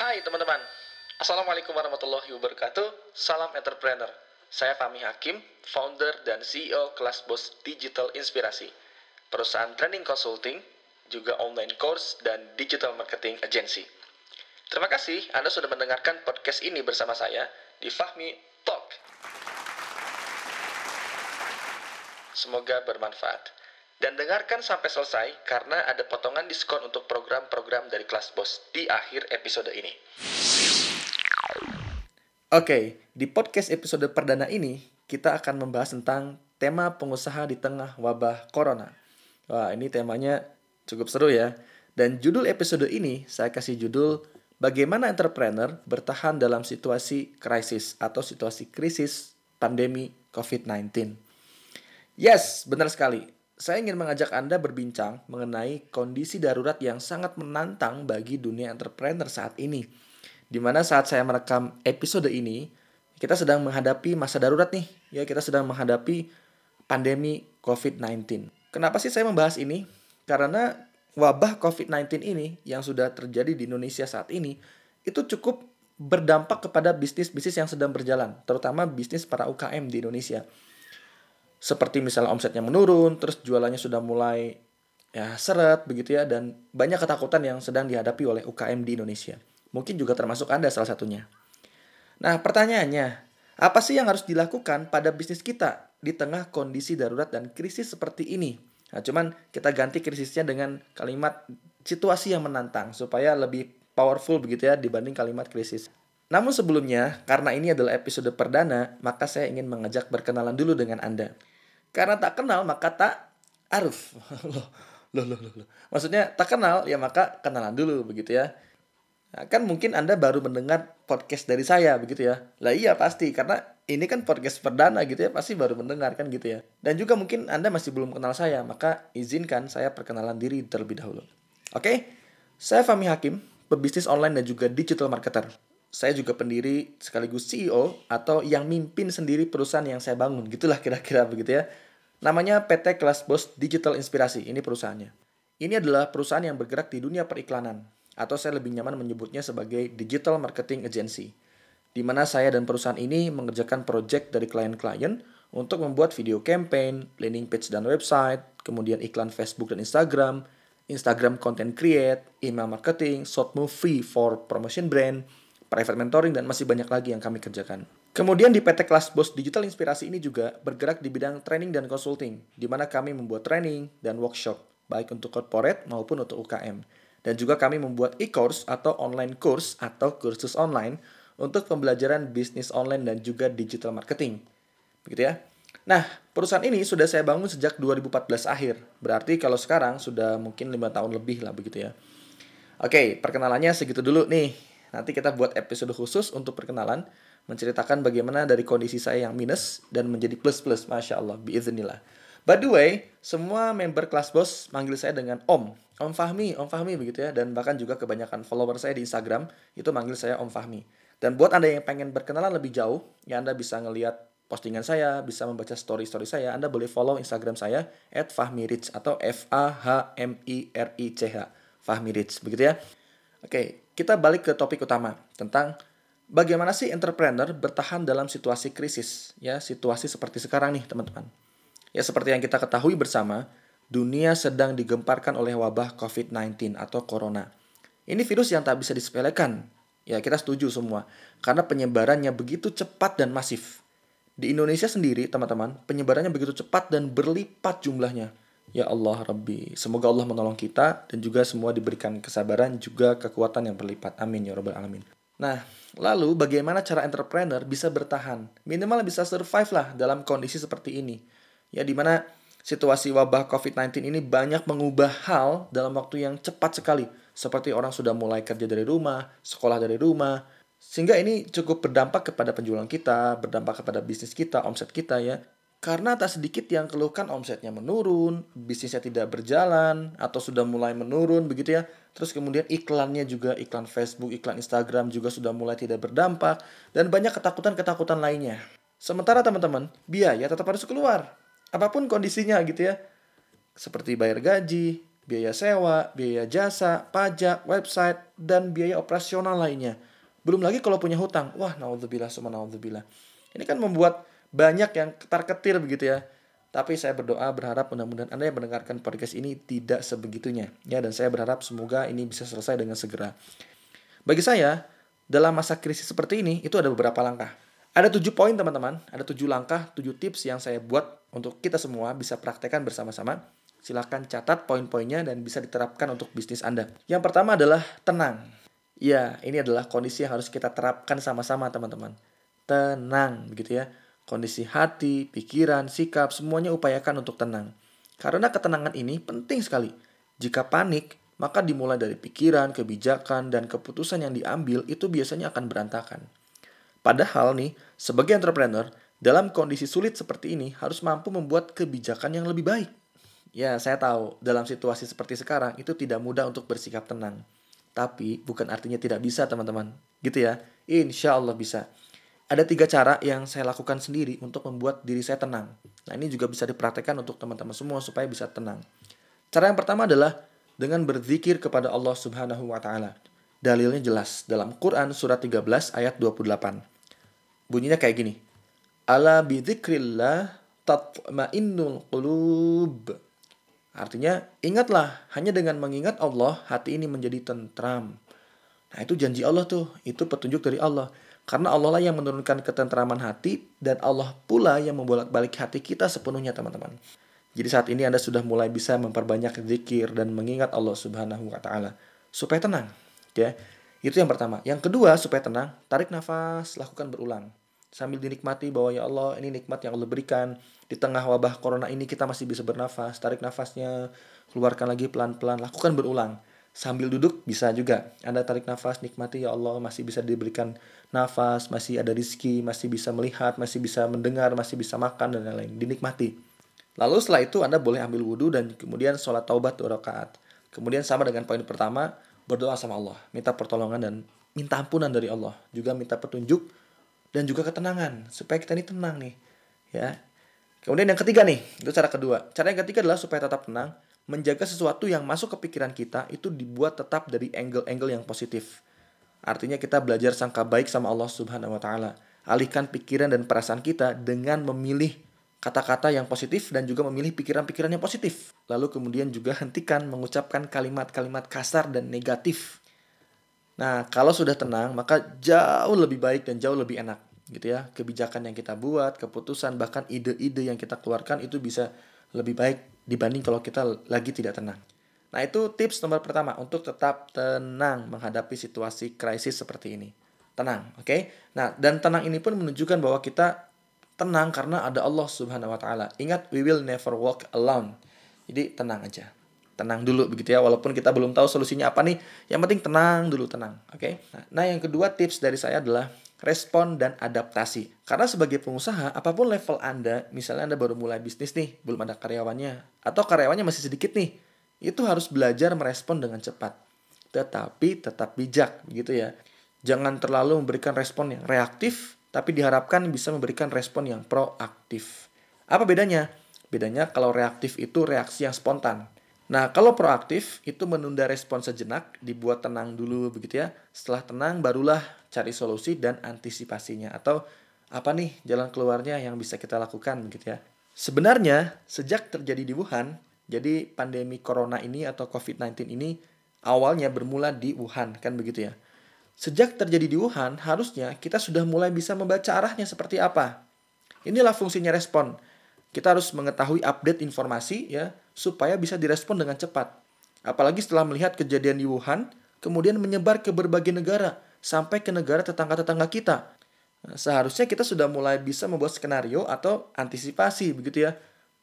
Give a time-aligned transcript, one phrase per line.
[0.00, 0.56] Hai teman-teman,
[1.20, 3.12] Assalamualaikum warahmatullahi wabarakatuh.
[3.12, 4.08] Salam entrepreneur.
[4.48, 8.72] Saya Fahmi Hakim, founder dan CEO Kelas Bos Digital Inspirasi,
[9.28, 10.56] perusahaan training consulting,
[11.12, 13.84] juga online course dan digital marketing agency.
[14.72, 17.44] Terima kasih Anda sudah mendengarkan podcast ini bersama saya
[17.76, 18.32] di Fahmi
[18.64, 18.96] Talk.
[22.32, 23.59] Semoga bermanfaat.
[24.00, 29.28] Dan dengarkan sampai selesai karena ada potongan diskon untuk program-program dari kelas bos di akhir
[29.28, 29.92] episode ini.
[32.48, 38.48] Oke, di podcast episode perdana ini kita akan membahas tentang tema pengusaha di tengah wabah
[38.56, 38.88] corona.
[39.52, 40.48] Wah, ini temanya
[40.88, 41.60] cukup seru ya.
[41.92, 44.24] Dan judul episode ini saya kasih judul
[44.60, 51.16] Bagaimana entrepreneur bertahan dalam situasi krisis atau situasi krisis pandemi COVID-19.
[52.20, 58.40] Yes, benar sekali saya ingin mengajak Anda berbincang mengenai kondisi darurat yang sangat menantang bagi
[58.40, 59.84] dunia entrepreneur saat ini.
[60.48, 62.72] Di mana saat saya merekam episode ini,
[63.20, 64.88] kita sedang menghadapi masa darurat nih.
[65.12, 66.32] Ya, kita sedang menghadapi
[66.88, 68.48] pandemi COVID-19.
[68.72, 69.84] Kenapa sih saya membahas ini?
[70.24, 70.80] Karena
[71.12, 74.56] wabah COVID-19 ini yang sudah terjadi di Indonesia saat ini,
[75.04, 75.68] itu cukup
[76.00, 80.48] berdampak kepada bisnis-bisnis yang sedang berjalan, terutama bisnis para UKM di Indonesia
[81.60, 84.56] seperti misalnya omsetnya menurun, terus jualannya sudah mulai
[85.12, 89.36] ya seret begitu ya dan banyak ketakutan yang sedang dihadapi oleh UKM di Indonesia.
[89.76, 91.28] Mungkin juga termasuk Anda salah satunya.
[92.24, 93.06] Nah, pertanyaannya,
[93.60, 98.24] apa sih yang harus dilakukan pada bisnis kita di tengah kondisi darurat dan krisis seperti
[98.34, 98.56] ini?
[98.90, 101.46] Nah, cuman kita ganti krisisnya dengan kalimat
[101.84, 105.92] situasi yang menantang supaya lebih powerful begitu ya dibanding kalimat krisis.
[106.30, 111.34] Namun sebelumnya, karena ini adalah episode perdana, maka saya ingin mengajak berkenalan dulu dengan Anda.
[111.90, 113.14] Karena tak kenal maka tak
[113.70, 114.14] aruf.
[115.14, 115.66] loh, loh, loh, loh.
[115.90, 118.54] Maksudnya tak kenal ya maka kenalan dulu begitu ya.
[119.30, 122.50] Nah, kan mungkin Anda baru mendengar podcast dari saya begitu ya.
[122.58, 126.58] Lah iya pasti karena ini kan podcast perdana gitu ya, pasti baru mendengar kan gitu
[126.58, 126.66] ya.
[126.82, 131.22] Dan juga mungkin Anda masih belum kenal saya, maka izinkan saya perkenalan diri terlebih dahulu.
[131.74, 132.06] Oke?
[132.58, 133.38] Saya Fahmi Hakim,
[133.70, 135.46] pebisnis online dan juga digital marketer.
[135.90, 140.46] Saya juga pendiri sekaligus CEO atau yang mimpin sendiri perusahaan yang saya bangun.
[140.46, 141.66] Gitulah kira-kira begitu ya.
[142.22, 145.10] Namanya PT Kelas Bos Digital Inspirasi, ini perusahaannya.
[145.60, 147.84] Ini adalah perusahaan yang bergerak di dunia periklanan,
[148.16, 151.32] atau saya lebih nyaman menyebutnya sebagai Digital Marketing Agency,
[151.96, 155.20] di mana saya dan perusahaan ini mengerjakan proyek dari klien-klien
[155.50, 160.44] untuk membuat video campaign, landing page dan website, kemudian iklan Facebook dan Instagram,
[160.92, 165.24] Instagram content create, email marketing, short movie for promotion brand,
[165.70, 167.86] private mentoring, dan masih banyak lagi yang kami kerjakan.
[168.10, 172.42] Kemudian di PT Kelas Bos Digital Inspirasi ini juga bergerak di bidang training dan consulting,
[172.58, 174.58] di mana kami membuat training dan workshop,
[174.90, 176.82] baik untuk corporate maupun untuk UKM.
[177.22, 180.98] Dan juga kami membuat e-course atau online course atau kursus online
[181.38, 184.42] untuk pembelajaran bisnis online dan juga digital marketing.
[185.06, 185.38] Begitu ya.
[185.88, 186.04] Nah,
[186.36, 188.80] perusahaan ini sudah saya bangun sejak 2014 akhir.
[189.00, 191.90] Berarti kalau sekarang sudah mungkin lima tahun lebih lah begitu ya.
[192.80, 194.69] Oke, perkenalannya segitu dulu nih.
[194.90, 197.06] Nanti kita buat episode khusus untuk perkenalan
[197.46, 202.02] menceritakan bagaimana dari kondisi saya yang minus dan menjadi plus plus, masya Allah, biiznillah.
[202.44, 202.90] By the way,
[203.20, 207.52] semua member kelas bos manggil saya dengan Om, Om Fahmi, Om Fahmi begitu ya, dan
[207.52, 209.46] bahkan juga kebanyakan follower saya di Instagram
[209.76, 210.80] itu manggil saya Om Fahmi.
[211.20, 215.46] Dan buat anda yang pengen berkenalan lebih jauh, ya anda bisa ngelihat postingan saya, bisa
[215.46, 220.42] membaca story-story saya, Anda boleh follow Instagram saya at Fahmirich atau F A H M
[220.50, 221.46] I R I C H
[221.78, 222.74] Fahmirich begitu ya.
[223.40, 225.76] Oke, kita balik ke topik utama tentang
[226.30, 229.34] Bagaimana sih entrepreneur bertahan dalam situasi krisis?
[229.42, 231.26] Ya, situasi seperti sekarang nih, teman-teman.
[231.90, 233.50] Ya, seperti yang kita ketahui bersama,
[233.90, 237.50] dunia sedang digemparkan oleh wabah COVID-19 atau corona.
[238.06, 239.66] Ini virus yang tak bisa disepelekan.
[240.06, 241.10] Ya, kita setuju semua.
[241.42, 243.82] Karena penyebarannya begitu cepat dan masif.
[244.38, 248.30] Di Indonesia sendiri, teman-teman, penyebarannya begitu cepat dan berlipat jumlahnya.
[248.70, 253.76] Ya Allah Rabbi, semoga Allah menolong kita dan juga semua diberikan kesabaran juga kekuatan yang
[253.76, 254.14] berlipat.
[254.22, 255.02] Amin ya Rabbal Alamin.
[255.40, 255.64] Nah,
[255.96, 258.46] lalu bagaimana cara entrepreneur bisa bertahan?
[258.68, 261.18] Minimal bisa survive lah dalam kondisi seperti ini.
[261.72, 262.22] Ya, di mana
[262.60, 267.08] situasi wabah COVID-19 ini banyak mengubah hal dalam waktu yang cepat sekali.
[267.32, 270.44] Seperti orang sudah mulai kerja dari rumah, sekolah dari rumah,
[270.76, 275.40] sehingga ini cukup berdampak kepada penjualan kita, berdampak kepada bisnis kita, omset kita ya.
[275.80, 281.80] Karena tak sedikit yang keluhkan omsetnya menurun, bisnisnya tidak berjalan, atau sudah mulai menurun begitu
[281.80, 281.88] ya.
[282.12, 286.60] Terus kemudian iklannya juga, iklan Facebook, iklan Instagram juga sudah mulai tidak berdampak,
[286.92, 288.60] dan banyak ketakutan-ketakutan lainnya.
[289.00, 291.32] Sementara teman-teman, biaya tetap harus keluar.
[291.72, 293.00] Apa pun kondisinya gitu ya.
[293.72, 299.96] Seperti bayar gaji, biaya sewa, biaya jasa, pajak, website, dan biaya operasional lainnya.
[300.44, 301.56] Belum lagi kalau punya hutang.
[301.56, 303.00] Wah, naudzubillah, semua naudzubillah.
[303.56, 306.26] Ini kan membuat banyak yang ketar-ketir begitu ya.
[306.70, 310.70] Tapi saya berdoa berharap mudah-mudahan Anda yang mendengarkan podcast ini tidak sebegitunya.
[310.86, 313.34] Ya, dan saya berharap semoga ini bisa selesai dengan segera.
[314.22, 314.86] Bagi saya,
[315.26, 317.50] dalam masa krisis seperti ini, itu ada beberapa langkah.
[317.90, 322.14] Ada tujuh poin teman-teman, ada tujuh langkah, tujuh tips yang saya buat untuk kita semua
[322.14, 323.42] bisa praktekkan bersama-sama
[323.80, 326.92] Silahkan catat poin-poinnya dan bisa diterapkan untuk bisnis Anda.
[327.08, 328.44] Yang pertama adalah tenang.
[329.00, 332.12] Ya, ini adalah kondisi yang harus kita terapkan sama-sama teman-teman.
[332.68, 333.88] Tenang, begitu ya.
[334.30, 337.74] Kondisi hati, pikiran, sikap, semuanya upayakan untuk tenang.
[338.14, 339.90] Karena ketenangan ini penting sekali.
[340.38, 346.30] Jika panik, maka dimulai dari pikiran, kebijakan, dan keputusan yang diambil itu biasanya akan berantakan.
[347.02, 348.86] Padahal nih, sebagai entrepreneur,
[349.18, 352.90] dalam kondisi sulit seperti ini harus mampu membuat kebijakan yang lebih baik.
[353.50, 357.42] Ya, saya tahu dalam situasi seperti sekarang itu tidak mudah untuk bersikap tenang.
[357.90, 359.90] Tapi bukan artinya tidak bisa, teman-teman.
[360.22, 360.62] Gitu ya.
[360.86, 361.90] Insya Allah bisa.
[362.50, 365.70] Ada tiga cara yang saya lakukan sendiri untuk membuat diri saya tenang.
[366.10, 368.82] Nah, ini juga bisa dipraktekkan untuk teman-teman semua supaya bisa tenang.
[369.54, 370.34] Cara yang pertama adalah
[370.74, 373.14] dengan berzikir kepada Allah Subhanahu wa taala.
[373.62, 376.82] Dalilnya jelas dalam Quran surat 13 ayat 28.
[377.70, 378.34] Bunyinya kayak gini.
[379.06, 380.50] Ala bidzikrillah
[380.82, 383.14] tatma'innul qulub.
[383.94, 388.18] Artinya, ingatlah, hanya dengan mengingat Allah, hati ini menjadi tentram.
[388.90, 389.86] Nah, itu janji Allah tuh.
[390.02, 391.14] Itu petunjuk dari Allah.
[391.50, 396.54] Karena Allah lah yang menurunkan ketentraman hati, dan Allah pula yang membolak-balik hati kita sepenuhnya,
[396.54, 396.94] teman-teman.
[397.58, 401.98] Jadi saat ini Anda sudah mulai bisa memperbanyak zikir dan mengingat Allah Subhanahu wa taala
[402.30, 402.86] supaya tenang,
[403.34, 403.58] ya.
[403.98, 404.62] Itu yang pertama.
[404.62, 407.50] Yang kedua, supaya tenang, tarik nafas, lakukan berulang
[407.90, 410.54] sambil dinikmati bahwa ya Allah ini nikmat yang Allah berikan
[410.86, 414.14] di tengah wabah corona ini kita masih bisa bernafas tarik nafasnya
[414.54, 416.38] keluarkan lagi pelan-pelan lakukan berulang
[416.70, 418.14] sambil duduk bisa juga.
[418.22, 420.78] Anda tarik nafas nikmati ya Allah masih bisa diberikan
[421.10, 425.74] nafas masih ada rizki masih bisa melihat masih bisa mendengar masih bisa makan dan lain-lain.
[425.76, 426.38] Dinikmati.
[426.98, 430.38] Lalu setelah itu anda boleh ambil wudhu dan kemudian sholat taubat dua rakaat.
[430.70, 432.14] Kemudian sama dengan poin pertama
[432.46, 433.18] berdoa sama Allah.
[433.34, 434.14] Minta pertolongan dan
[434.54, 435.58] minta ampunan dari Allah.
[435.74, 436.70] Juga minta petunjuk
[437.30, 439.34] dan juga ketenangan supaya kita ini tenang nih
[439.94, 440.18] ya.
[440.80, 442.48] Kemudian yang ketiga nih itu cara kedua.
[442.54, 443.92] Cara yang ketiga adalah supaya tetap tenang
[444.30, 448.86] menjaga sesuatu yang masuk ke pikiran kita itu dibuat tetap dari angle-angle yang positif
[449.42, 452.10] artinya kita belajar sangka baik sama Allah Subhanahu Wa Taala
[452.46, 455.18] alihkan pikiran dan perasaan kita dengan memilih
[455.58, 458.56] kata-kata yang positif dan juga memilih pikiran-pikiran yang positif.
[458.64, 462.80] Lalu kemudian juga hentikan mengucapkan kalimat-kalimat kasar dan negatif
[463.80, 467.16] Nah, kalau sudah tenang, maka jauh lebih baik dan jauh lebih enak
[467.48, 467.88] gitu ya.
[467.96, 471.88] Kebijakan yang kita buat, keputusan bahkan ide-ide yang kita keluarkan itu bisa
[472.36, 474.78] lebih baik dibanding kalau kita lagi tidak tenang.
[475.30, 480.10] Nah, itu tips nomor pertama untuk tetap tenang menghadapi situasi krisis seperti ini.
[480.58, 481.06] Tenang, oke?
[481.06, 481.30] Okay?
[481.54, 483.70] Nah, dan tenang ini pun menunjukkan bahwa kita
[484.18, 486.10] tenang karena ada Allah Subhanahu wa taala.
[486.18, 487.94] Ingat, we will never walk alone.
[488.50, 489.30] Jadi tenang aja
[489.80, 492.20] tenang dulu begitu ya walaupun kita belum tahu solusinya apa nih
[492.52, 494.20] yang penting tenang dulu tenang oke okay?
[494.52, 497.92] nah yang kedua tips dari saya adalah respon dan adaptasi.
[498.08, 502.16] Karena sebagai pengusaha apa pun level anda misalnya anda baru mulai bisnis nih belum ada
[502.16, 504.36] karyawannya atau karyawannya masih sedikit nih
[504.80, 506.76] itu harus belajar merespon dengan cepat.
[507.30, 509.36] Tetapi tetap bijak begitu ya.
[509.80, 515.28] Jangan terlalu memberikan respon yang reaktif tapi diharapkan bisa memberikan respon yang proaktif.
[515.68, 516.32] Apa bedanya?
[516.70, 519.10] Bedanya kalau reaktif itu reaksi yang spontan
[519.50, 523.74] Nah, kalau proaktif itu menunda respon sejenak, dibuat tenang dulu begitu ya.
[523.90, 527.42] Setelah tenang barulah cari solusi dan antisipasinya atau
[527.90, 530.62] apa nih jalan keluarnya yang bisa kita lakukan begitu ya.
[530.94, 533.18] Sebenarnya sejak terjadi di Wuhan,
[533.50, 536.14] jadi pandemi corona ini atau COVID-19 ini
[536.62, 538.72] awalnya bermula di Wuhan kan begitu ya.
[539.34, 543.66] Sejak terjadi di Wuhan, harusnya kita sudah mulai bisa membaca arahnya seperti apa.
[544.22, 545.34] Inilah fungsinya respon
[545.90, 549.90] kita harus mengetahui update informasi ya supaya bisa direspon dengan cepat.
[550.46, 552.30] Apalagi setelah melihat kejadian di Wuhan,
[552.62, 556.56] kemudian menyebar ke berbagai negara sampai ke negara tetangga-tetangga kita.
[557.00, 561.16] Nah, seharusnya kita sudah mulai bisa membuat skenario atau antisipasi begitu ya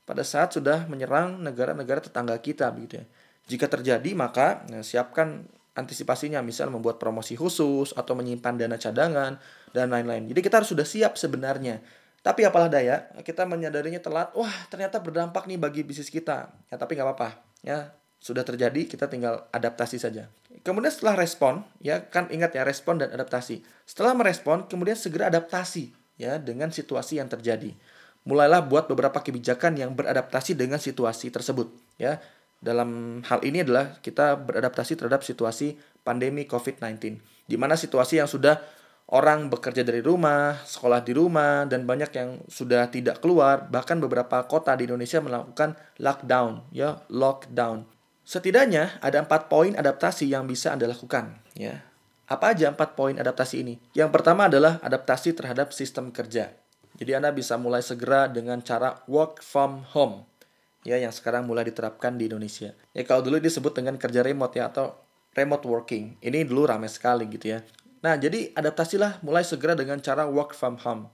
[0.04, 3.06] pada saat sudah menyerang negara-negara tetangga kita begitu ya.
[3.48, 9.38] Jika terjadi maka nah, siapkan antisipasinya misal membuat promosi khusus atau menyimpan dana cadangan
[9.72, 10.26] dan lain-lain.
[10.26, 11.80] Jadi kita harus sudah siap sebenarnya
[12.28, 16.52] tapi apalah daya, kita menyadarinya telat, wah ternyata berdampak nih bagi bisnis kita.
[16.68, 20.28] Ya tapi nggak apa-apa, ya sudah terjadi, kita tinggal adaptasi saja.
[20.60, 23.64] Kemudian setelah respon, ya kan ingat ya respon dan adaptasi.
[23.88, 27.72] Setelah merespon, kemudian segera adaptasi ya dengan situasi yang terjadi.
[28.28, 32.20] Mulailah buat beberapa kebijakan yang beradaptasi dengan situasi tersebut, ya.
[32.60, 38.60] dalam hal ini adalah kita beradaptasi terhadap situasi pandemi COVID-19 di mana situasi yang sudah
[39.08, 44.44] orang bekerja dari rumah, sekolah di rumah dan banyak yang sudah tidak keluar, bahkan beberapa
[44.48, 47.88] kota di Indonesia melakukan lockdown, ya, lockdown.
[48.28, 51.88] Setidaknya ada empat poin adaptasi yang bisa Anda lakukan, ya.
[52.28, 53.80] Apa aja empat poin adaptasi ini?
[53.96, 56.52] Yang pertama adalah adaptasi terhadap sistem kerja.
[57.00, 60.28] Jadi Anda bisa mulai segera dengan cara work from home
[60.88, 62.72] ya yang sekarang mulai diterapkan di Indonesia.
[62.96, 64.96] Ya kalau dulu disebut dengan kerja remote ya atau
[65.36, 66.16] remote working.
[66.24, 67.60] Ini dulu ramai sekali gitu ya.
[68.02, 71.10] Nah, jadi adaptasilah mulai segera dengan cara work from home.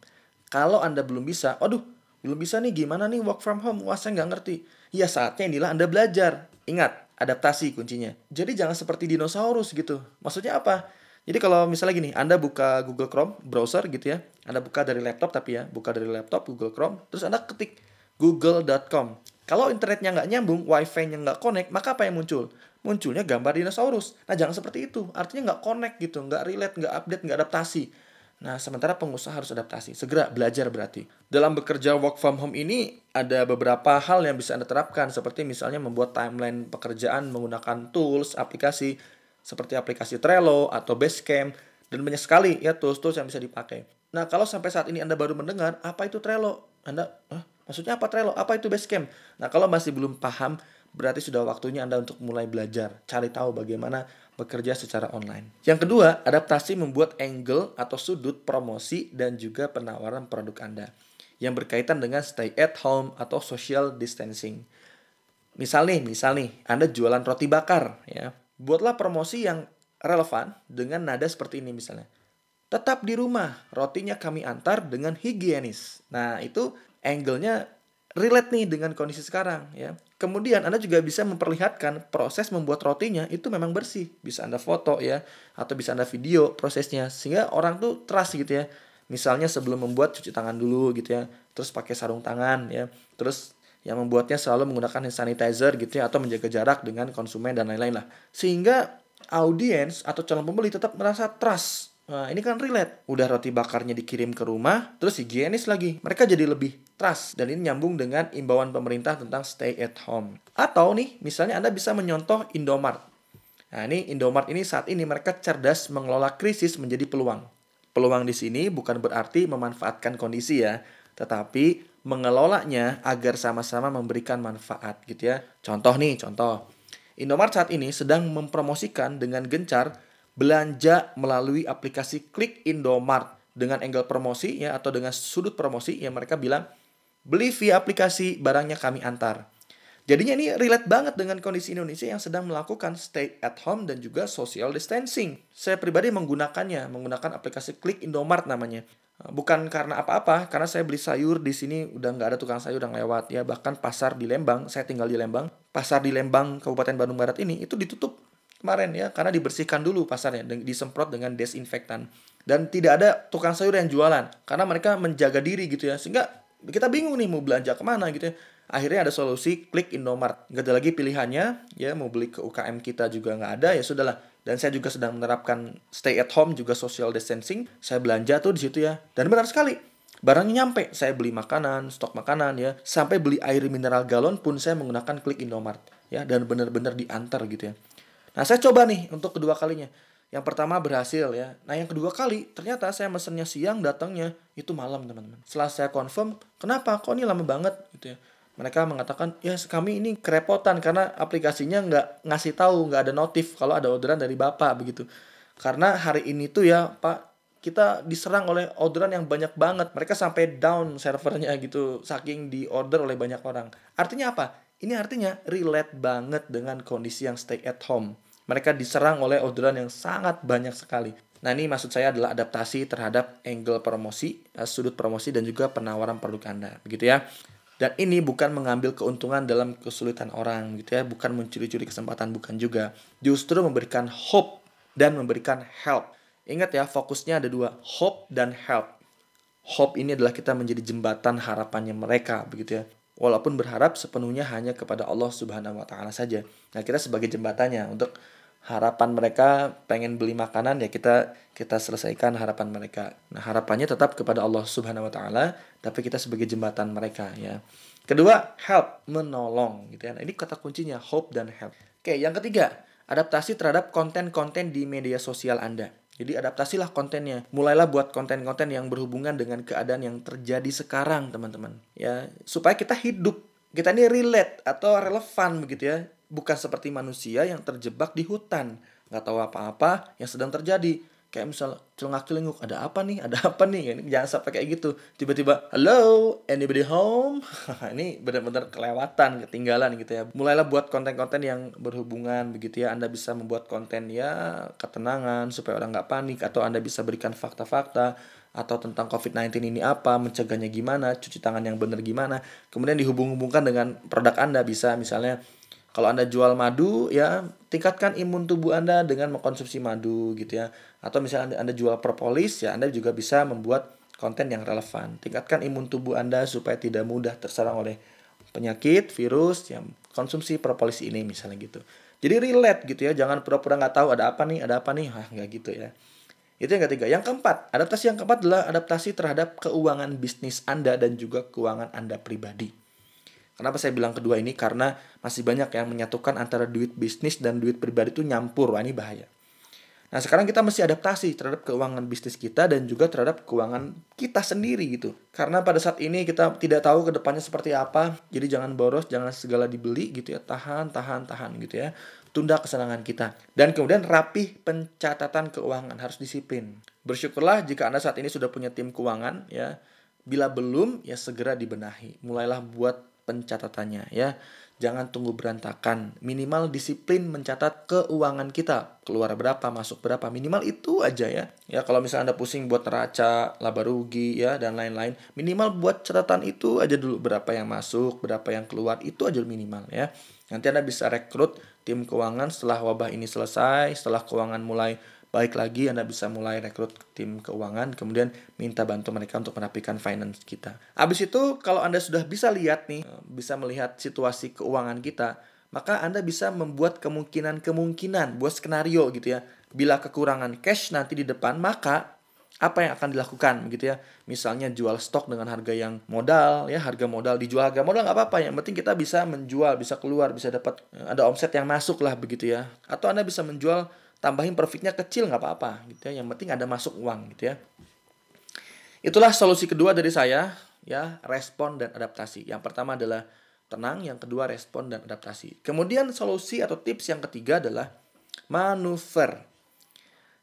[0.52, 1.82] Kalau Anda belum bisa, aduh,
[2.24, 3.84] belum bisa nih gimana nih work from home?
[3.88, 4.56] Wah, saya nggak ngerti.
[4.96, 6.52] Ya saatnya inilah Anda belajar.
[6.68, 8.14] Ingat, adaptasi kuncinya.
[8.30, 10.04] Jadi jangan seperti dinosaurus gitu.
[10.24, 10.88] Maksudnya apa?
[11.24, 15.32] Jadi kalau misalnya gini, Anda buka Google Chrome browser gitu ya, Anda buka dari laptop
[15.32, 17.80] tapi ya, buka dari laptop Google Chrome, terus Anda ketik
[18.20, 19.24] google.com.
[19.48, 22.52] Kalau internetnya nggak nyambung, wifi-nya nggak connect, maka apa yang muncul?
[22.84, 24.20] Munculnya gambar dinosaurus.
[24.28, 27.84] Nah jangan seperti itu, artinya nggak connect gitu, nggak relate, nggak update, nggak adaptasi.
[28.44, 29.96] Nah, sementara pengusaha harus adaptasi.
[29.96, 31.08] Segera belajar berarti.
[31.32, 35.08] Dalam bekerja work from home ini, ada beberapa hal yang bisa Anda terapkan.
[35.16, 39.00] Seperti misalnya membuat timeline pekerjaan menggunakan tools, aplikasi,
[39.40, 41.56] seperti aplikasi Trello atau Basecamp
[41.88, 43.88] dan banyak sekali ya tools-tools yang bisa dipakai.
[44.12, 48.12] Nah, kalau sampai saat ini Anda baru mendengar apa itu Trello, Anda, ah, maksudnya apa
[48.12, 48.36] Trello?
[48.36, 49.08] Apa itu Basecamp?
[49.40, 50.60] Nah, kalau masih belum paham,
[50.94, 55.50] berarti sudah waktunya Anda untuk mulai belajar, cari tahu bagaimana bekerja secara online.
[55.66, 60.88] Yang kedua, adaptasi membuat angle atau sudut promosi dan juga penawaran produk Anda
[61.42, 64.64] yang berkaitan dengan stay at home atau social distancing.
[65.54, 69.68] Misal nih, misal nih, Anda jualan roti bakar ya buatlah promosi yang
[70.00, 72.08] relevan dengan nada seperti ini misalnya.
[72.72, 76.02] Tetap di rumah, rotinya kami antar dengan higienis.
[76.10, 76.74] Nah, itu
[77.06, 77.70] angle-nya
[78.14, 79.98] relate nih dengan kondisi sekarang ya.
[80.22, 84.08] Kemudian Anda juga bisa memperlihatkan proses membuat rotinya itu memang bersih.
[84.22, 85.26] Bisa Anda foto ya
[85.58, 88.66] atau bisa Anda video prosesnya sehingga orang tuh trust gitu ya.
[89.12, 91.28] Misalnya sebelum membuat cuci tangan dulu gitu ya.
[91.52, 92.88] Terus pakai sarung tangan ya.
[93.20, 97.68] Terus yang membuatnya selalu menggunakan hand sanitizer gitu ya atau menjaga jarak dengan konsumen dan
[97.68, 98.06] lain-lain lah.
[98.32, 101.93] Sehingga audiens atau calon pembeli tetap merasa trust.
[102.04, 103.08] Nah, ini kan relate.
[103.08, 106.04] Udah roti bakarnya dikirim ke rumah, terus higienis lagi.
[106.04, 107.40] Mereka jadi lebih trust.
[107.40, 110.36] Dan ini nyambung dengan imbauan pemerintah tentang stay at home.
[110.52, 113.00] Atau nih, misalnya Anda bisa menyontoh Indomart.
[113.72, 117.48] Nah, ini Indomart ini saat ini mereka cerdas mengelola krisis menjadi peluang.
[117.96, 120.84] Peluang di sini bukan berarti memanfaatkan kondisi ya,
[121.16, 125.40] tetapi mengelolanya agar sama-sama memberikan manfaat gitu ya.
[125.64, 126.68] Contoh nih, contoh.
[127.16, 129.96] Indomart saat ini sedang mempromosikan dengan gencar
[130.34, 136.38] belanja melalui aplikasi Klik Indomart dengan angle promosi ya atau dengan sudut promosi yang mereka
[136.38, 136.66] bilang
[137.22, 139.48] beli via aplikasi barangnya kami antar.
[140.04, 144.28] Jadinya ini relate banget dengan kondisi Indonesia yang sedang melakukan stay at home dan juga
[144.28, 145.40] social distancing.
[145.48, 148.84] Saya pribadi menggunakannya, menggunakan aplikasi Klik Indomart namanya.
[149.32, 152.92] Bukan karena apa-apa, karena saya beli sayur di sini udah nggak ada tukang sayur yang
[152.92, 153.48] lewat ya.
[153.48, 157.64] Bahkan pasar di Lembang, saya tinggal di Lembang, pasar di Lembang Kabupaten Bandung Barat ini
[157.64, 158.33] itu ditutup
[158.64, 162.08] kemarin ya karena dibersihkan dulu pasarnya disemprot dengan desinfektan
[162.48, 166.32] dan tidak ada tukang sayur yang jualan karena mereka menjaga diri gitu ya sehingga
[166.64, 168.34] kita bingung nih mau belanja ke mana gitu ya
[168.72, 173.12] akhirnya ada solusi klik Indomart nggak ada lagi pilihannya ya mau beli ke UKM kita
[173.12, 177.16] juga nggak ada ya sudahlah dan saya juga sedang menerapkan stay at home juga social
[177.16, 177.72] distancing.
[177.80, 179.00] Saya belanja tuh di situ ya.
[179.16, 179.80] Dan benar sekali.
[180.20, 180.92] Barangnya nyampe.
[180.92, 182.76] Saya beli makanan, stok makanan ya.
[182.84, 185.80] Sampai beli air mineral galon pun saya menggunakan klik Indomart
[186.12, 187.74] ya dan benar-benar diantar gitu ya.
[188.34, 189.88] Nah, saya coba nih untuk kedua kalinya.
[190.34, 191.54] Yang pertama berhasil ya.
[191.70, 195.38] Nah, yang kedua kali ternyata saya mesennya siang, datangnya itu malam, teman-teman.
[195.46, 196.98] Setelah saya confirm, kenapa?
[196.98, 197.78] Kok ini lama banget?
[197.94, 198.18] Gitu ya.
[198.54, 203.74] Mereka mengatakan ya kami ini kerepotan karena aplikasinya nggak ngasih tahu nggak ada notif kalau
[203.74, 205.10] ada orderan dari bapak begitu.
[205.58, 207.34] Karena hari ini tuh ya pak
[207.66, 209.90] kita diserang oleh orderan yang banyak banget.
[209.98, 213.74] Mereka sampai down servernya gitu saking di order oleh banyak orang.
[213.98, 219.40] Artinya apa ini artinya relate banget dengan kondisi yang stay at home mereka diserang oleh
[219.40, 224.64] orderan yang sangat banyak sekali Nah ini maksud saya adalah adaptasi terhadap angle promosi, eh,
[224.64, 226.80] sudut promosi dan juga penawaran produk Anda.
[226.88, 227.28] Begitu ya.
[227.76, 232.96] Dan ini bukan mengambil keuntungan dalam kesulitan orang gitu ya, bukan mencuri-curi kesempatan, bukan juga.
[233.20, 234.64] Justru memberikan hope
[234.96, 236.16] dan memberikan help.
[236.48, 238.88] Ingat ya, fokusnya ada dua, hope dan help.
[239.68, 242.84] Hope ini adalah kita menjadi jembatan harapannya mereka begitu ya.
[243.24, 246.44] Walaupun berharap sepenuhnya hanya kepada Allah Subhanahu wa taala saja.
[246.76, 248.20] Nah, kita sebagai jembatannya untuk
[248.68, 253.16] harapan mereka pengen beli makanan ya kita kita selesaikan harapan mereka.
[253.32, 257.64] Nah, harapannya tetap kepada Allah Subhanahu wa taala, tapi kita sebagai jembatan mereka ya.
[258.04, 260.20] Kedua, help, menolong gitu ya.
[260.20, 261.72] Nah, ini kata kuncinya hope dan help.
[262.04, 266.03] Oke, yang ketiga, adaptasi terhadap konten-konten di media sosial Anda.
[266.14, 267.46] Jadi adaptasilah kontennya.
[267.50, 271.82] Mulailah buat konten-konten yang berhubungan dengan keadaan yang terjadi sekarang, teman-teman.
[271.98, 273.42] Ya, supaya kita hidup,
[273.74, 275.98] kita ini relate atau relevan begitu ya.
[276.34, 278.82] Bukan seperti manusia yang terjebak di hutan,
[279.14, 280.98] nggak tahu apa-apa yang sedang terjadi
[281.34, 283.26] kayak misal celengak celenguk ada apa nih?
[283.26, 284.06] Ada apa nih?
[284.06, 284.94] Jangan sampai kayak gitu.
[285.18, 287.42] Tiba-tiba hello anybody home?
[287.98, 290.24] Ini benar-benar kelewatan ketinggalan gitu ya.
[290.38, 292.94] Mulailah buat konten-konten yang berhubungan begitu ya.
[292.94, 298.14] Anda bisa membuat konten ya ketenangan supaya orang nggak panik atau anda bisa berikan fakta-fakta
[298.54, 302.38] atau tentang COVID-19 ini apa, mencegahnya gimana, cuci tangan yang benar gimana.
[302.70, 305.42] Kemudian dihubung-hubungkan dengan produk Anda bisa misalnya
[305.94, 310.74] kalau Anda jual madu, ya tingkatkan imun tubuh Anda dengan mengkonsumsi madu gitu ya.
[311.06, 315.22] Atau misalnya Anda, anda jual propolis, ya Anda juga bisa membuat konten yang relevan.
[315.22, 318.02] Tingkatkan imun tubuh Anda supaya tidak mudah terserang oleh
[318.50, 319.86] penyakit, virus, yang
[320.18, 321.80] konsumsi propolis ini misalnya gitu.
[322.26, 325.30] Jadi relate gitu ya, jangan pura-pura nggak tahu ada apa nih, ada apa nih, Hah,
[325.30, 325.94] nggak gitu ya.
[326.58, 327.06] Itu yang ketiga.
[327.06, 332.18] Yang keempat, adaptasi yang keempat adalah adaptasi terhadap keuangan bisnis Anda dan juga keuangan Anda
[332.18, 332.83] pribadi.
[333.54, 334.58] Kenapa saya bilang kedua ini?
[334.58, 338.74] Karena masih banyak yang menyatukan antara duit bisnis dan duit pribadi itu nyampur.
[338.74, 339.30] Wah, ini bahaya.
[340.14, 344.86] Nah, sekarang kita mesti adaptasi terhadap keuangan bisnis kita dan juga terhadap keuangan kita sendiri
[344.94, 345.18] gitu.
[345.34, 348.22] Karena pada saat ini kita tidak tahu ke depannya seperti apa.
[348.30, 350.42] Jadi jangan boros, jangan segala dibeli gitu ya.
[350.42, 351.98] Tahan, tahan, tahan gitu ya.
[352.30, 353.34] Tunda kesenangan kita.
[353.58, 356.78] Dan kemudian rapih pencatatan keuangan, harus disiplin.
[357.02, 359.82] Bersyukurlah jika Anda saat ini sudah punya tim keuangan ya.
[360.30, 362.22] Bila belum, ya segera dibenahi.
[362.22, 364.38] Mulailah buat pencatatannya ya.
[364.82, 366.18] Jangan tunggu berantakan.
[366.20, 369.00] Minimal disiplin mencatat keuangan kita.
[369.08, 370.28] Keluar berapa, masuk berapa.
[370.28, 371.56] Minimal itu aja ya.
[371.72, 375.16] Ya kalau misalnya Anda pusing buat neraca, laba rugi ya dan lain-lain.
[375.40, 379.00] Minimal buat catatan itu aja dulu berapa yang masuk, berapa yang keluar.
[379.06, 380.12] Itu aja minimal ya.
[380.52, 385.00] Nanti Anda bisa rekrut tim keuangan setelah wabah ini selesai, setelah keuangan mulai
[385.34, 388.30] baik lagi Anda bisa mulai rekrut tim keuangan, kemudian
[388.62, 390.78] minta bantu mereka untuk merapikan finance kita.
[390.94, 395.42] Habis itu kalau Anda sudah bisa lihat nih, bisa melihat situasi keuangan kita,
[395.74, 399.42] maka Anda bisa membuat kemungkinan-kemungkinan, buat skenario gitu ya.
[399.74, 402.14] Bila kekurangan cash nanti di depan, maka
[402.62, 403.96] apa yang akan dilakukan gitu ya
[404.30, 408.46] misalnya jual stok dengan harga yang modal ya harga modal dijual harga modal nggak apa-apa
[408.46, 412.54] yang penting kita bisa menjual bisa keluar bisa dapat ada omset yang masuk lah begitu
[412.54, 413.90] ya atau anda bisa menjual
[414.24, 416.24] tambahin profitnya kecil nggak apa-apa gitu ya.
[416.24, 417.60] Yang penting ada masuk uang gitu ya.
[419.04, 420.56] Itulah solusi kedua dari saya
[420.88, 422.48] ya respon dan adaptasi.
[422.48, 423.28] Yang pertama adalah
[423.68, 425.60] tenang yang kedua respon dan adaptasi.
[425.60, 427.92] Kemudian solusi atau tips yang ketiga adalah
[428.48, 429.44] manuver.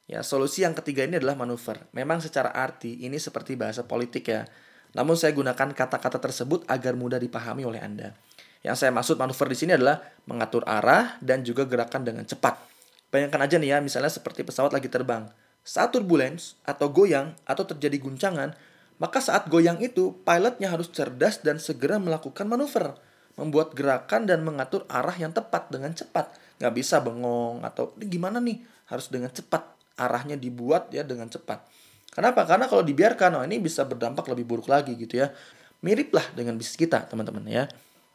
[0.05, 1.89] Ya solusi yang ketiga ini adalah manuver.
[1.97, 4.45] Memang secara arti ini seperti bahasa politik ya.
[4.93, 8.13] Namun saya gunakan kata-kata tersebut agar mudah dipahami oleh Anda.
[8.61, 12.70] Yang saya maksud manuver di sini adalah mengatur arah dan juga gerakan dengan cepat.
[13.11, 15.27] Bayangkan aja nih ya, misalnya seperti pesawat lagi terbang.
[15.67, 18.55] Saat turbulence atau goyang atau terjadi guncangan,
[19.03, 22.97] maka saat goyang itu pilotnya harus cerdas dan segera melakukan manuver,
[23.35, 26.33] membuat gerakan dan mengatur arah yang tepat dengan cepat.
[26.63, 31.67] Nggak bisa bengong atau ini gimana nih, harus dengan cepat arahnya dibuat ya dengan cepat.
[32.11, 32.43] Kenapa?
[32.49, 35.31] Karena kalau dibiarkan, oh ini bisa berdampak lebih buruk lagi gitu ya.
[35.81, 37.65] Mirip lah dengan bisnis kita, teman-teman ya.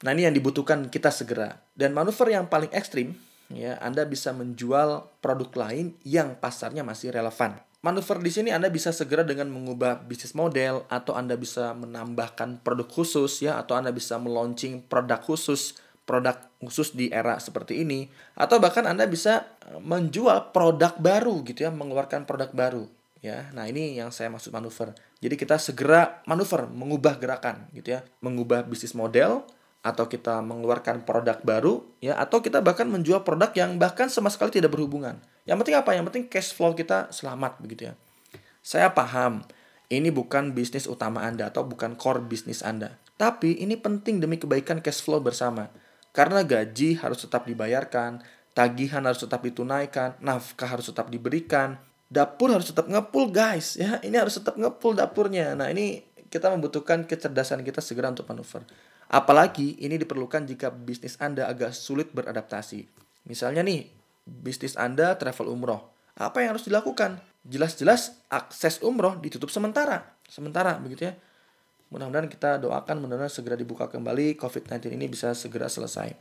[0.04, 1.58] Nah ini yang dibutuhkan kita segera.
[1.74, 3.16] Dan manuver yang paling ekstrim
[3.54, 7.62] ya Anda bisa menjual produk lain yang pasarnya masih relevan.
[7.86, 12.90] Manuver di sini Anda bisa segera dengan mengubah bisnis model atau Anda bisa menambahkan produk
[12.90, 18.10] khusus ya atau Anda bisa meluncing produk khusus produk khusus di era seperti ini.
[18.34, 22.90] Atau bahkan Anda bisa eh, menjual produk baru gitu ya mengeluarkan produk baru
[23.22, 23.50] ya.
[23.54, 24.98] Nah ini yang saya maksud manuver.
[25.22, 29.46] Jadi kita segera manuver mengubah gerakan gitu ya mengubah bisnis model
[29.86, 34.58] atau kita mengeluarkan produk baru ya atau kita bahkan menjual produk yang bahkan sama sekali
[34.58, 35.22] tidak berhubungan.
[35.46, 35.94] Yang penting apa?
[35.94, 37.96] Yang penting cash flow kita selamat begitu ya.
[38.66, 39.46] Saya paham
[39.94, 42.98] ini bukan bisnis utama Anda atau bukan core bisnis Anda.
[43.22, 45.70] Tapi ini penting demi kebaikan cash flow bersama.
[46.10, 48.26] Karena gaji harus tetap dibayarkan,
[48.58, 51.78] tagihan harus tetap ditunaikan, nafkah harus tetap diberikan,
[52.10, 54.02] dapur harus tetap ngepul guys ya.
[54.02, 55.54] Ini harus tetap ngepul dapurnya.
[55.54, 56.02] Nah, ini
[56.34, 58.66] kita membutuhkan kecerdasan kita segera untuk manuver.
[59.06, 62.90] Apalagi ini diperlukan jika bisnis Anda agak sulit beradaptasi.
[63.30, 63.86] Misalnya nih,
[64.26, 65.94] bisnis Anda travel umroh.
[66.18, 67.22] Apa yang harus dilakukan?
[67.46, 70.18] Jelas-jelas akses umroh ditutup sementara.
[70.26, 71.14] Sementara begitu ya.
[71.94, 76.18] Mudah-mudahan kita doakan mudah-mudahan segera dibuka kembali COVID-19 ini bisa segera selesai.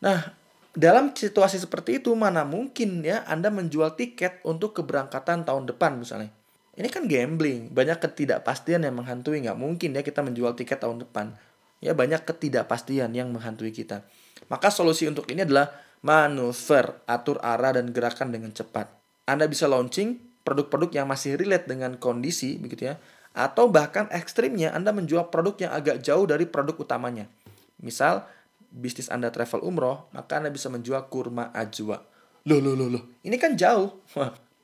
[0.00, 0.32] Nah,
[0.72, 6.32] dalam situasi seperti itu mana mungkin ya Anda menjual tiket untuk keberangkatan tahun depan misalnya.
[6.78, 9.42] Ini kan gambling, banyak ketidakpastian yang menghantui.
[9.44, 11.34] Nggak mungkin ya kita menjual tiket tahun depan
[11.78, 14.02] Ya banyak ketidakpastian yang menghantui kita.
[14.50, 15.70] Maka solusi untuk ini adalah
[16.02, 18.90] manuver, atur arah dan gerakan dengan cepat.
[19.28, 22.96] Anda bisa launching produk-produk yang masih relate dengan kondisi begitu ya.
[23.36, 27.28] Atau bahkan ekstrimnya Anda menjual produk yang agak jauh dari produk utamanya.
[27.78, 28.26] Misal
[28.72, 32.02] bisnis Anda travel umroh, maka Anda bisa menjual kurma ajwa.
[32.48, 33.04] Loh, loh, loh, loh.
[33.22, 34.02] Ini kan jauh.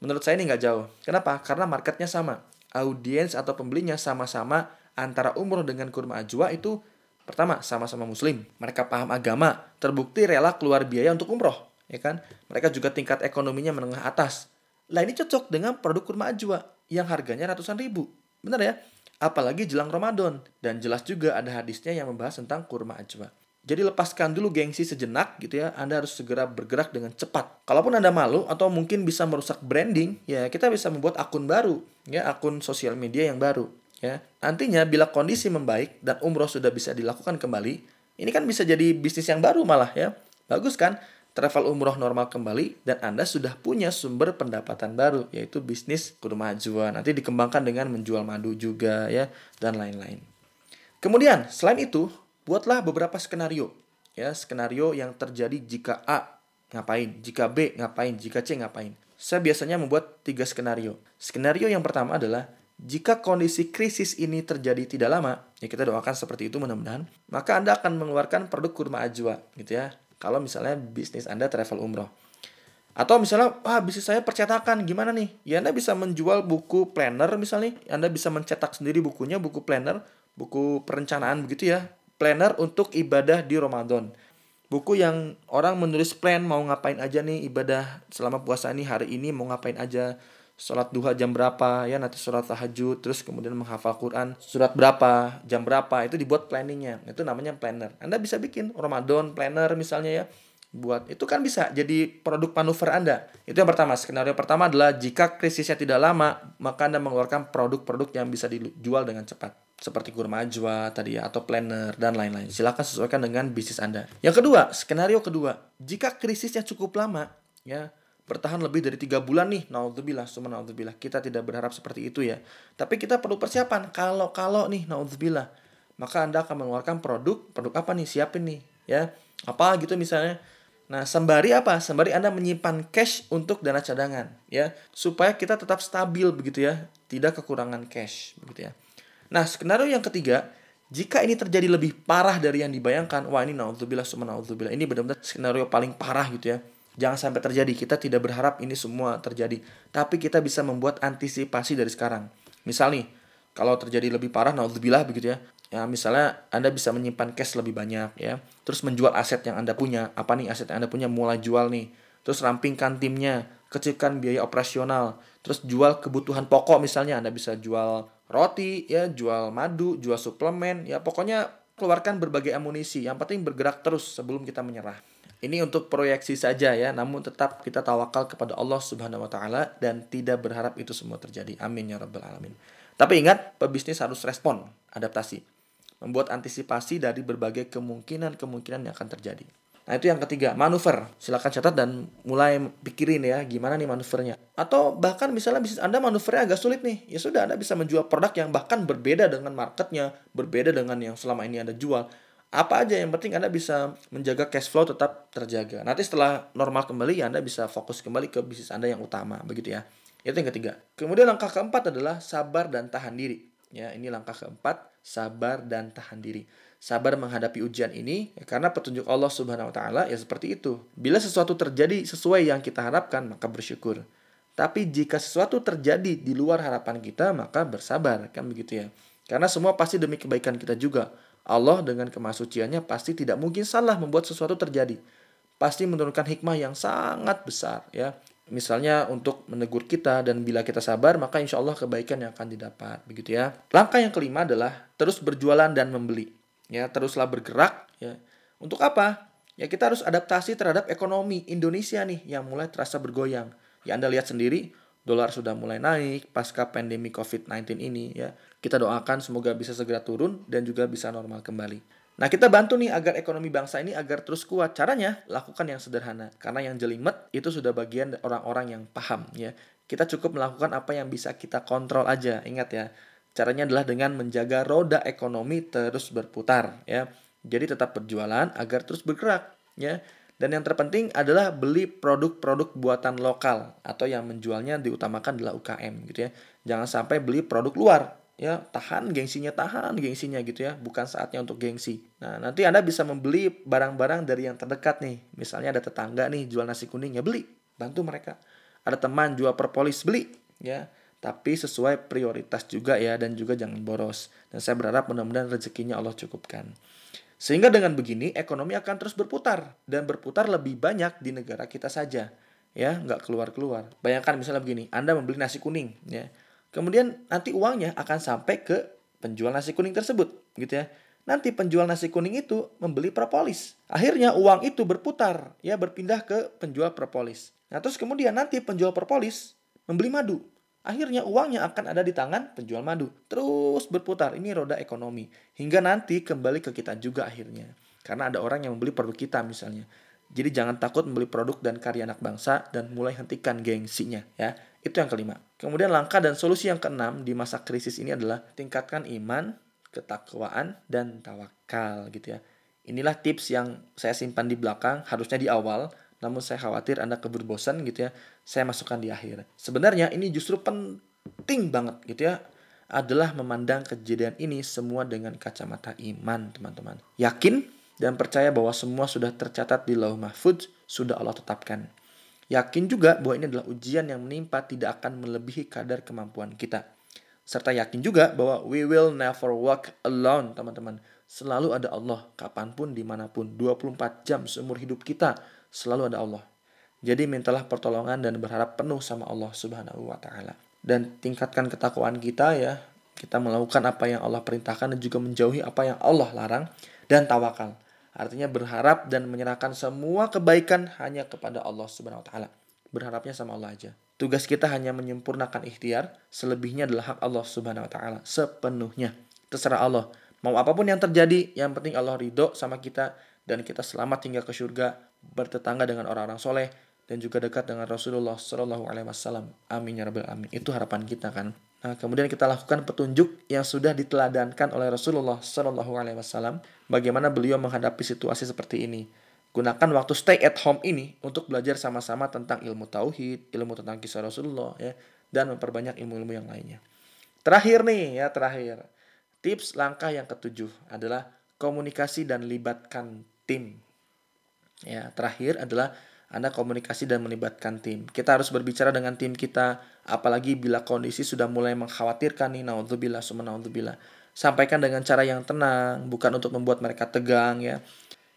[0.03, 0.85] Menurut saya ini nggak jauh.
[1.05, 1.39] Kenapa?
[1.45, 2.41] Karena marketnya sama.
[2.75, 6.83] Audiens atau pembelinya sama-sama antara umroh dengan kurma ajwa itu
[7.25, 8.45] Pertama, sama-sama muslim.
[8.61, 11.73] Mereka paham agama, terbukti rela keluar biaya untuk umroh.
[11.89, 12.21] Ya kan?
[12.53, 14.53] Mereka juga tingkat ekonominya menengah atas.
[14.93, 16.61] Lah ini cocok dengan produk kurma ajwa
[16.93, 18.13] yang harganya ratusan ribu.
[18.45, 18.73] Benar ya?
[19.21, 20.45] Apalagi jelang Ramadan.
[20.61, 23.33] Dan jelas juga ada hadisnya yang membahas tentang kurma ajwa.
[23.65, 25.73] Jadi lepaskan dulu gengsi sejenak gitu ya.
[25.81, 27.65] Anda harus segera bergerak dengan cepat.
[27.65, 32.29] Kalaupun Anda malu atau mungkin bisa merusak branding, ya kita bisa membuat akun baru, ya
[32.29, 33.73] akun sosial media yang baru.
[34.05, 37.81] Ya, nantinya bila kondisi membaik dan umroh sudah bisa dilakukan kembali,
[38.21, 40.13] ini kan bisa jadi bisnis yang baru malah ya.
[40.45, 41.01] Bagus kan?
[41.33, 46.93] Travel umroh normal kembali dan Anda sudah punya sumber pendapatan baru yaitu bisnis kurma ajwa.
[46.93, 50.21] Nanti dikembangkan dengan menjual madu juga ya dan lain-lain.
[51.01, 52.13] Kemudian, selain itu,
[52.45, 53.73] buatlah beberapa skenario.
[54.13, 56.45] Ya, skenario yang terjadi jika A
[56.77, 58.93] ngapain, jika B ngapain, jika C ngapain.
[59.17, 61.01] Saya biasanya membuat tiga skenario.
[61.17, 62.53] Skenario yang pertama adalah
[62.85, 67.81] jika kondisi krisis ini terjadi tidak lama, ya kita doakan seperti itu mudah-mudahan, maka Anda
[67.81, 69.97] akan mengeluarkan produk kurma ajwa gitu ya.
[70.21, 72.13] Kalau misalnya bisnis Anda travel umroh.
[72.93, 75.33] Atau misalnya, wah bisnis saya percetakan, gimana nih?
[75.49, 80.05] Ya Anda bisa menjual buku planner misalnya, Anda bisa mencetak sendiri bukunya, buku planner,
[80.37, 81.89] buku perencanaan begitu ya.
[82.21, 84.13] Planner untuk ibadah di Ramadan.
[84.69, 89.33] Buku yang orang menulis plan mau ngapain aja nih ibadah selama puasa ini hari ini
[89.33, 90.21] mau ngapain aja
[90.55, 94.39] sholat duha jam berapa ya nanti sholat tahajud terus kemudian menghafal Quran.
[94.39, 97.03] Surat berapa jam berapa itu dibuat planningnya.
[97.11, 97.99] Itu namanya planner.
[97.99, 100.25] Anda bisa bikin Ramadan planner misalnya ya
[100.75, 103.17] buat itu kan bisa jadi produk manuver anda.
[103.47, 103.95] Itu yang pertama.
[103.95, 109.23] Skenario pertama adalah jika krisisnya tidak lama maka anda mengeluarkan produk-produk yang bisa dijual dengan
[109.23, 109.55] cepat.
[109.79, 112.51] Seperti kurma ajwa tadi ya atau planner dan lain-lain.
[112.51, 114.07] Silakan sesuaikan dengan bisnis anda.
[114.23, 115.59] Yang kedua skenario kedua.
[115.79, 117.31] Jika krisisnya cukup lama
[117.63, 122.25] ya bertahan lebih dari tiga bulan nih naudzubillah summa naudzubillah kita tidak berharap seperti itu
[122.25, 122.41] ya.
[122.73, 123.93] Tapi kita perlu persiapan.
[123.93, 125.53] Kalau kalau nih naudzubillah
[126.01, 128.09] maka anda akan mengeluarkan produk produk apa nih?
[128.09, 129.13] Siapin nih ya.
[129.45, 130.41] Apa gitu misalnya.
[130.89, 131.77] Nah sembari apa?
[131.85, 134.73] Sembari anda menyimpan cash untuk dana cadangan ya.
[134.97, 136.89] Supaya kita tetap stabil begitu ya.
[137.13, 138.77] Tidak kekurangan cash begitu ya.
[139.29, 140.49] Nah skenario yang ketiga
[140.89, 144.73] jika ini terjadi lebih parah dari yang dibayangkan wah ini naudzubillah summa naudzubillah.
[144.73, 147.73] Ini benar-benar skenario paling parah gitu ya Jangan sampai terjadi.
[147.75, 149.59] Kita tidak berharap ini semua terjadi.
[149.91, 152.31] Tapi kita bisa membuat antisipasi dari sekarang.
[152.63, 153.07] Misal nih,
[153.55, 155.39] kalau terjadi lebih parah, naudzubillah begitu ya.
[155.75, 158.39] Ya, misalnya Anda bisa menyimpan cash lebih banyak ya.
[158.63, 160.15] Terus menjual aset yang Anda punya.
[160.15, 161.11] Apa nih aset yang Anda punya?
[161.11, 161.91] Mulai jual nih.
[162.23, 165.19] Terus rampingkan timnya, kecilkan biaya operasional.
[165.43, 171.03] Terus jual kebutuhan pokok misalnya Anda bisa jual roti ya, jual madu, jual suplemen, ya
[171.05, 173.05] pokoknya keluarkan berbagai amunisi.
[173.05, 174.97] Yang penting bergerak terus sebelum kita menyerah.
[175.45, 180.09] Ini untuk proyeksi saja ya, namun tetap kita tawakal kepada Allah Subhanahu wa taala dan
[180.09, 181.61] tidak berharap itu semua terjadi.
[181.61, 182.57] Amin ya rabbal alamin.
[182.97, 184.65] Tapi ingat, pebisnis harus respon,
[184.97, 185.45] adaptasi,
[186.01, 189.45] membuat antisipasi dari berbagai kemungkinan-kemungkinan yang akan terjadi.
[189.85, 191.13] Nah, itu yang ketiga, manuver.
[191.21, 194.41] Silakan catat dan mulai pikirin ya gimana nih manuvernya.
[194.57, 197.05] Atau bahkan misalnya bisnis Anda manuvernya agak sulit nih.
[197.05, 201.45] Ya sudah Anda bisa menjual produk yang bahkan berbeda dengan marketnya, berbeda dengan yang selama
[201.45, 202.09] ini Anda jual
[202.55, 205.83] apa aja yang penting Anda bisa menjaga cash flow tetap terjaga.
[205.83, 209.83] Nanti setelah normal kembali Anda bisa fokus kembali ke bisnis Anda yang utama, begitu ya.
[210.23, 210.79] Itu yang ketiga.
[210.95, 213.43] Kemudian langkah keempat adalah sabar dan tahan diri.
[213.75, 216.47] Ya, ini langkah keempat, sabar dan tahan diri.
[216.79, 220.79] Sabar menghadapi ujian ini ya, karena petunjuk Allah Subhanahu wa taala ya seperti itu.
[220.95, 224.07] Bila sesuatu terjadi sesuai yang kita harapkan, maka bersyukur.
[224.55, 228.87] Tapi jika sesuatu terjadi di luar harapan kita, maka bersabar, kan begitu ya.
[229.27, 231.11] Karena semua pasti demi kebaikan kita juga.
[231.45, 234.97] Allah dengan kemasuciannya pasti tidak mungkin salah membuat sesuatu terjadi.
[235.61, 238.17] Pasti menurunkan hikmah yang sangat besar ya.
[238.49, 243.05] Misalnya untuk menegur kita dan bila kita sabar maka insya Allah kebaikan yang akan didapat
[243.09, 243.57] begitu ya.
[243.73, 246.33] Langkah yang kelima adalah terus berjualan dan membeli.
[246.69, 248.17] Ya teruslah bergerak ya.
[248.57, 249.29] Untuk apa?
[249.55, 253.53] Ya kita harus adaptasi terhadap ekonomi Indonesia nih yang mulai terasa bergoyang.
[253.85, 254.73] Ya Anda lihat sendiri
[255.05, 258.33] dolar sudah mulai naik pasca pandemi COVID-19 ini ya.
[258.59, 262.03] Kita doakan semoga bisa segera turun dan juga bisa normal kembali.
[262.15, 264.73] Nah, kita bantu nih agar ekonomi bangsa ini agar terus kuat.
[264.73, 269.53] Caranya lakukan yang sederhana karena yang jelimet itu sudah bagian orang-orang yang paham ya.
[269.85, 272.41] Kita cukup melakukan apa yang bisa kita kontrol aja.
[272.47, 272.89] Ingat ya,
[273.35, 277.11] Caranya adalah dengan menjaga roda ekonomi terus berputar ya.
[277.43, 279.99] Jadi tetap berjualan agar terus bergerak ya.
[280.45, 286.29] Dan yang terpenting adalah beli produk-produk buatan lokal atau yang menjualnya diutamakan adalah UKM gitu
[286.29, 286.31] ya.
[286.69, 288.61] Jangan sampai beli produk luar ya.
[288.61, 290.77] Tahan gengsinya tahan gengsinya gitu ya.
[290.77, 292.05] Bukan saatnya untuk gengsi.
[292.21, 295.17] Nah nanti anda bisa membeli barang-barang dari yang terdekat nih.
[295.41, 297.49] Misalnya ada tetangga nih jual nasi kuning ya beli.
[297.81, 298.37] Bantu mereka.
[298.85, 300.29] Ada teman jual propolis beli
[300.61, 300.93] ya.
[301.25, 304.29] Tapi sesuai prioritas juga ya dan juga jangan boros.
[304.53, 306.69] Dan saya berharap mudah-mudahan rezekinya Allah cukupkan.
[307.45, 312.33] Sehingga dengan begini ekonomi akan terus berputar dan berputar lebih banyak di negara kita saja.
[312.73, 313.93] Ya, nggak keluar-keluar.
[314.01, 316.33] Bayangkan misalnya begini, Anda membeli nasi kuning ya.
[316.73, 318.89] Kemudian nanti uangnya akan sampai ke
[319.21, 320.89] penjual nasi kuning tersebut, gitu ya.
[321.29, 323.77] Nanti penjual nasi kuning itu membeli propolis.
[323.93, 327.53] Akhirnya uang itu berputar, ya berpindah ke penjual propolis.
[327.69, 329.53] Nah, terus kemudian nanti penjual propolis
[329.85, 330.41] membeli madu.
[330.85, 333.09] Akhirnya uangnya akan ada di tangan penjual madu.
[333.27, 335.25] Terus berputar, ini roda ekonomi.
[335.57, 337.73] Hingga nanti kembali ke kita juga akhirnya.
[338.05, 339.89] Karena ada orang yang membeli produk kita misalnya.
[340.29, 344.53] Jadi jangan takut membeli produk dan karya anak bangsa dan mulai hentikan gengsinya ya.
[344.85, 345.41] Itu yang kelima.
[345.57, 349.57] Kemudian langkah dan solusi yang keenam di masa krisis ini adalah tingkatkan iman,
[349.89, 352.39] ketakwaan, dan tawakal gitu ya.
[352.85, 355.89] Inilah tips yang saya simpan di belakang, harusnya di awal,
[356.25, 358.11] namun saya khawatir Anda keburu bosan gitu ya.
[358.41, 359.45] Saya masukkan di akhir.
[359.61, 362.41] Sebenarnya ini justru penting banget gitu ya
[362.89, 366.97] adalah memandang kejadian ini semua dengan kacamata iman, teman-teman.
[367.21, 367.65] Yakin
[368.01, 371.89] dan percaya bahwa semua sudah tercatat di Lauh Mahfud, sudah Allah tetapkan.
[372.53, 376.85] Yakin juga bahwa ini adalah ujian yang menimpa tidak akan melebihi kadar kemampuan kita.
[377.45, 381.01] Serta yakin juga bahwa we will never walk alone, teman-teman.
[381.29, 385.37] Selalu ada Allah, kapan pun, di mana pun, 24 jam seumur hidup kita
[385.75, 386.47] selalu ada Allah.
[387.03, 390.55] Jadi mintalah pertolongan dan berharap penuh sama Allah Subhanahu wa taala.
[390.81, 392.79] Dan tingkatkan ketakwaan kita ya.
[393.15, 396.65] Kita melakukan apa yang Allah perintahkan dan juga menjauhi apa yang Allah larang
[397.11, 397.75] dan tawakal.
[398.15, 402.49] Artinya berharap dan menyerahkan semua kebaikan hanya kepada Allah Subhanahu wa taala.
[402.95, 403.91] Berharapnya sama Allah aja.
[404.15, 409.13] Tugas kita hanya menyempurnakan ikhtiar, selebihnya adalah hak Allah Subhanahu wa taala sepenuhnya.
[409.51, 410.09] Terserah Allah.
[410.47, 414.41] Mau apa pun yang terjadi, yang penting Allah ridho sama kita dan kita selamat hingga
[414.45, 416.69] ke surga bertetangga dengan orang-orang soleh
[417.05, 419.53] dan juga dekat dengan Rasulullah Shallallahu Alaihi Wasallam.
[419.73, 420.49] Amin ya rabbal alamin.
[420.53, 421.53] Itu harapan kita kan.
[421.85, 426.65] Nah, kemudian kita lakukan petunjuk yang sudah diteladankan oleh Rasulullah Shallallahu Alaihi Wasallam.
[426.89, 429.05] Bagaimana beliau menghadapi situasi seperti ini.
[429.53, 434.25] Gunakan waktu stay at home ini untuk belajar sama-sama tentang ilmu tauhid, ilmu tentang kisah
[434.25, 434.97] Rasulullah ya,
[435.31, 436.81] dan memperbanyak ilmu-ilmu yang lainnya.
[437.45, 438.89] Terakhir nih ya terakhir.
[439.45, 443.84] Tips langkah yang ketujuh adalah komunikasi dan libatkan tim.
[444.83, 445.95] Ya, terakhir adalah
[446.35, 448.11] Anda komunikasi dan melibatkan tim.
[448.11, 453.47] Kita harus berbicara dengan tim kita, apalagi bila kondisi sudah mulai mengkhawatirkan nih, naudzubillah, summa
[453.47, 453.95] naudzubillah.
[454.35, 457.79] Sampaikan dengan cara yang tenang, bukan untuk membuat mereka tegang ya.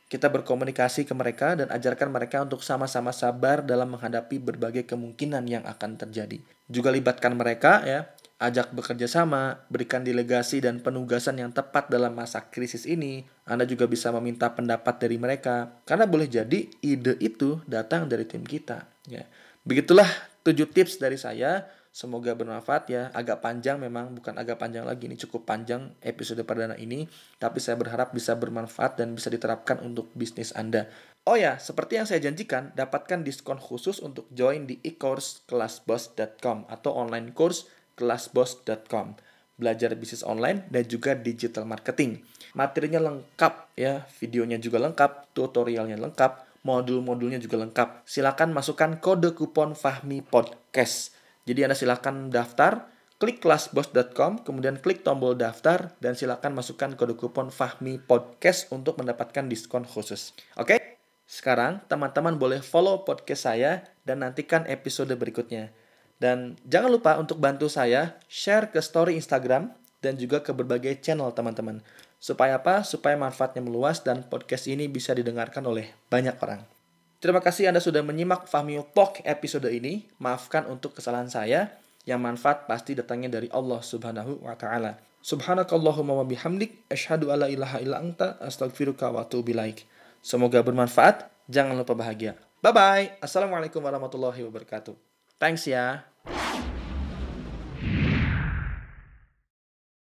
[0.07, 5.65] Kita berkomunikasi ke mereka dan ajarkan mereka untuk sama-sama sabar dalam menghadapi berbagai kemungkinan yang
[5.67, 6.39] akan terjadi.
[6.69, 12.45] Juga libatkan mereka ya ajak bekerja sama, berikan delegasi dan penugasan yang tepat dalam masa
[12.53, 13.25] krisis ini.
[13.49, 18.45] Anda juga bisa meminta pendapat dari mereka, karena boleh jadi ide itu datang dari tim
[18.45, 18.85] kita.
[19.09, 19.25] Ya.
[19.65, 20.07] Begitulah
[20.45, 21.65] tujuh tips dari saya.
[21.97, 23.09] Semoga bermanfaat ya.
[23.09, 25.09] Agak panjang memang, bukan agak panjang lagi.
[25.09, 27.09] Ini cukup panjang episode perdana ini.
[27.41, 30.85] Tapi saya berharap bisa bermanfaat dan bisa diterapkan untuk bisnis Anda.
[31.25, 36.93] Oh ya, seperti yang saya janjikan, dapatkan diskon khusus untuk join di e-course kelasbos.com atau
[36.93, 37.65] online course
[37.97, 39.17] kelasbos.com.
[39.57, 42.21] Belajar bisnis online dan juga digital marketing.
[42.53, 48.05] Materinya lengkap ya, videonya juga lengkap, tutorialnya lengkap, modul-modulnya juga lengkap.
[48.05, 51.17] Silakan masukkan kode kupon Fahmi Podcast.
[51.49, 52.85] Jadi Anda silakan daftar,
[53.17, 59.49] klik kelasbos.com, kemudian klik tombol daftar, dan silakan masukkan kode kupon Fahmi Podcast untuk mendapatkan
[59.49, 60.37] diskon khusus.
[60.53, 60.99] Oke?
[61.27, 65.75] Sekarang teman-teman boleh follow podcast saya dan nantikan episode berikutnya.
[66.17, 69.69] Dan jangan lupa untuk bantu saya share ke story Instagram
[70.01, 71.81] dan juga ke berbagai channel teman-teman.
[72.17, 72.81] Supaya apa?
[72.81, 76.65] Supaya manfaatnya meluas dan podcast ini bisa didengarkan oleh banyak orang.
[77.17, 80.05] Terima kasih Anda sudah menyimak Fahmi Talk episode ini.
[80.21, 81.77] Maafkan untuk kesalahan saya.
[82.07, 85.01] Yang manfaat pasti datangnya dari Allah Subhanahu wa taala.
[85.21, 89.51] Subhanakallahumma wa bihamdik asyhadu alla ilaha illa anta astaghfiruka wa atubu.
[90.23, 91.27] Semoga bermanfaat.
[91.51, 92.39] Jangan lupa bahagia.
[92.63, 93.05] Bye bye.
[93.19, 95.06] Assalamualaikum warahmatullahi wabarakatuh.
[95.37, 96.09] Thanks ya.